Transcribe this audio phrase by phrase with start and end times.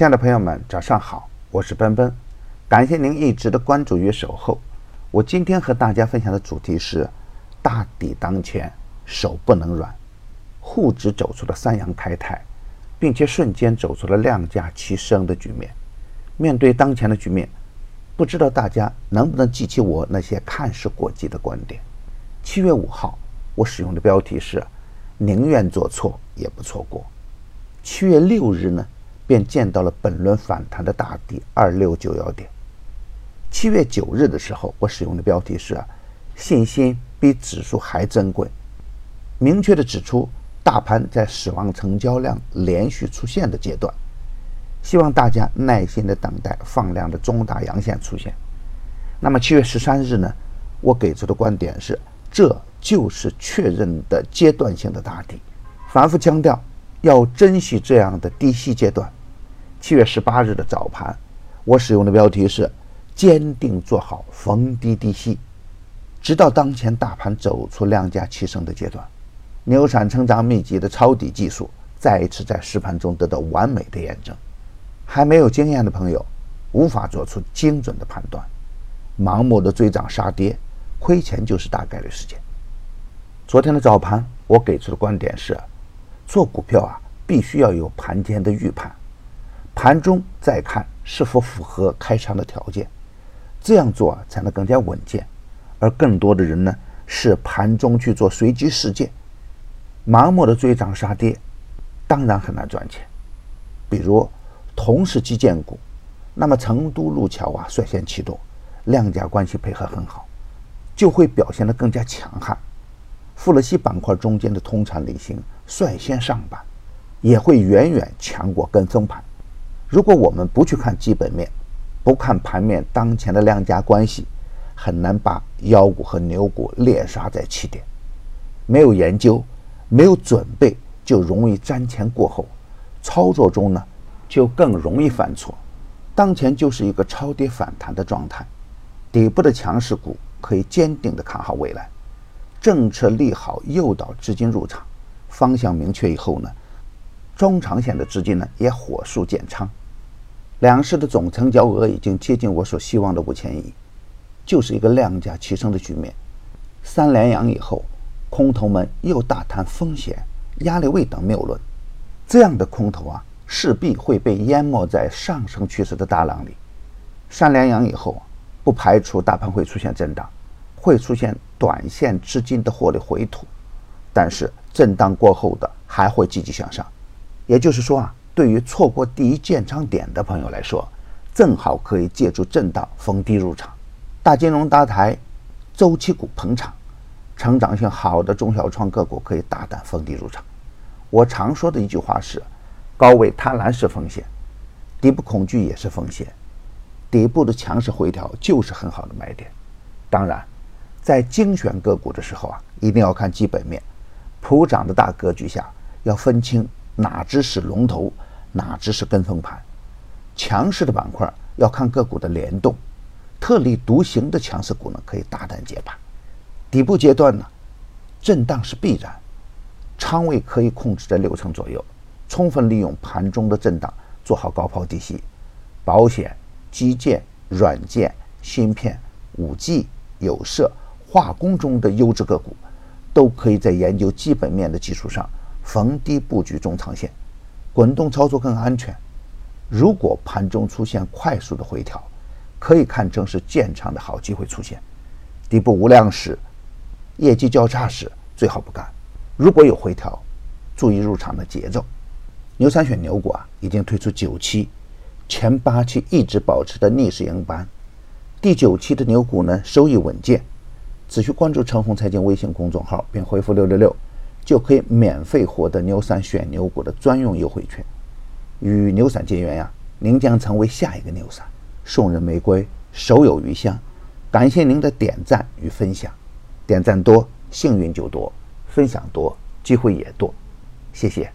[0.00, 2.10] 亲爱的朋友们，早上好，我是奔奔，
[2.70, 4.58] 感谢您一直的关注与守候。
[5.10, 7.06] 我今天和大家分享的主题是：
[7.60, 8.72] 大敌当前，
[9.04, 9.94] 手不能软。
[10.58, 12.42] 沪指走出了三阳开泰，
[12.98, 15.70] 并且瞬间走出了量价齐升的局面。
[16.38, 17.46] 面对当前的局面，
[18.16, 21.78] 不知道大家能不能记起我那些看似过激的观点？
[22.42, 23.18] 七月五号，
[23.54, 24.66] 我使用的标题是：
[25.18, 27.04] 宁愿做错也不错过。
[27.82, 28.86] 七月六日呢？
[29.30, 32.50] 便见到了本轮反弹的大底二六九幺点。
[33.48, 35.80] 七月九日的时候，我使用的标题是
[36.34, 38.48] “信心比指数还珍贵”，
[39.38, 40.28] 明确的指出
[40.64, 43.94] 大盘在死亡成交量连续出现的阶段，
[44.82, 48.34] 希望大家耐心的等待放量的中大阳线出现。
[49.20, 50.28] 那么七月十三日呢，
[50.80, 51.96] 我给出的观点是，
[52.32, 55.40] 这就是确认的阶段性的大底，
[55.92, 56.60] 反复强调
[57.02, 59.08] 要珍惜这样的低吸阶段。
[59.80, 61.16] 七月十八日的早盘，
[61.64, 62.70] 我使用的标题是
[63.16, 65.38] “坚定做好逢低低吸”，
[66.20, 69.02] 直到当前大盘走出量价齐升的阶段，
[69.64, 74.36] 牛散成长秘籍的抄底技术再一次在实盘中得到完美的验证。
[75.06, 76.24] 还没有经验的朋友
[76.72, 78.44] 无法做出精准的判断，
[79.18, 80.56] 盲目的追涨杀跌，
[80.98, 82.38] 亏钱就是大概率事件。
[83.48, 85.58] 昨天的早盘，我给出的观点是：
[86.28, 88.94] 做股票啊，必须要有盘前的预判。
[89.82, 92.86] 盘中再看是否符合开仓的条件，
[93.62, 95.26] 这样做才能更加稳健。
[95.78, 99.10] 而更多的人呢，是盘中去做随机事件，
[100.06, 101.34] 盲目的追涨杀跌，
[102.06, 103.00] 当然很难赚钱。
[103.88, 104.28] 比如
[104.76, 105.78] 同是基建股，
[106.34, 108.38] 那么成都路桥啊率先启动，
[108.84, 110.26] 量价关系配合很好，
[110.94, 112.54] 就会表现得更加强悍。
[113.34, 116.60] 富勒烯板块中间的通产理性率先上板，
[117.22, 119.24] 也会远远强过跟风盘。
[119.90, 121.50] 如果我们不去看基本面，
[122.04, 124.24] 不看盘面当前的量价关系，
[124.76, 127.84] 很难把妖股和牛股猎杀在起点。
[128.66, 129.44] 没有研究，
[129.88, 132.46] 没有准备，就容易瞻前过后，
[133.02, 133.82] 操作中呢
[134.28, 135.52] 就更容易犯错。
[136.14, 138.46] 当前就是一个超跌反弹的状态，
[139.10, 141.88] 底部的强势股可以坚定的看好未来，
[142.60, 144.84] 政策利好诱导资金入场，
[145.28, 146.48] 方向明确以后呢，
[147.34, 149.68] 中长线的资金呢也火速建仓。
[150.60, 153.72] 两市的总成交额已经接近我所希望的五千亿，
[154.44, 156.12] 就是一个量价齐升的局面。
[156.82, 157.82] 三连阳以后，
[158.28, 160.22] 空头们又大谈风险，
[160.58, 161.58] 压力位等谬论，
[162.28, 166.54] 这样的空头啊，势必会被淹没在上升趋势的大浪里。
[167.30, 168.20] 三连阳以后，
[168.62, 170.28] 不排除大盘会出现震荡，
[170.76, 173.46] 会出现短线资金的获利回吐，
[174.12, 176.84] 但是震荡过后的还会积极向上。
[177.46, 178.14] 也就是说啊。
[178.34, 180.86] 对于错过第一建仓点的朋友来说，
[181.34, 183.70] 正好可以借助震荡逢低入场。
[184.22, 185.16] 大金融搭台，
[185.74, 186.72] 周期股捧场，
[187.36, 190.42] 成长性好的中小创个股可以大胆逢低入场。
[191.10, 192.42] 我常说的一句话是：
[192.96, 194.24] 高位贪婪是风险，
[195.00, 196.26] 底部恐惧也是风险。
[197.10, 199.50] 底部的强势回调就是很好的买点。
[200.08, 200.44] 当然，
[201.02, 203.82] 在精选个股的时候啊，一定要看基本面，
[204.40, 205.68] 普涨的大格局下
[206.04, 206.68] 要分清。
[207.00, 208.12] 哪只是龙头，
[208.52, 209.58] 哪只是跟风盘？
[210.36, 212.74] 强势的板块要看个股的联动，
[213.40, 215.96] 特立独行的强势股呢，可以大胆接盘。
[216.70, 217.42] 底部阶段呢，
[218.20, 219.10] 震荡是必然，
[219.96, 221.82] 仓位可以控制在六成左右，
[222.28, 223.90] 充分利用盘中的震荡，
[224.22, 225.22] 做好高抛低吸。
[225.86, 226.36] 保险、
[226.70, 229.00] 基建、软件、芯片、
[229.38, 229.88] 五 G、
[230.18, 230.70] 有色、
[231.08, 232.54] 化工中的优质个股，
[233.14, 235.26] 都可以在研究基本面的基础上。
[235.72, 237.08] 逢低布局中长线，
[237.72, 238.92] 滚动操作更安全。
[239.68, 242.02] 如果盘中出现快速的回调，
[242.58, 244.82] 可以看成是建仓的好机会出现。
[245.48, 246.36] 底部无量时，
[247.18, 248.84] 业绩较差时最好不干。
[249.36, 250.20] 如果有回调，
[250.74, 251.84] 注意入场的节奏。
[252.56, 254.68] 牛三选牛股啊，已经推出九期，
[255.28, 257.64] 前八期一直保持的逆势赢盘，
[258.40, 260.42] 第九期的牛股呢收益稳健。
[261.08, 263.94] 只需关注陈红财经微信公众号，并回复六六六。
[264.50, 267.84] 就可以免费获得牛散选牛股的专用优惠券，
[268.58, 269.70] 与牛散结缘呀，
[270.00, 271.46] 您将成为下一个牛散。
[271.84, 273.78] 送人玫瑰，手有余香。
[274.28, 276.12] 感谢您的点赞与分享，
[276.66, 278.32] 点赞多幸运就多，
[278.66, 280.34] 分享多机会也多，
[280.92, 281.30] 谢谢。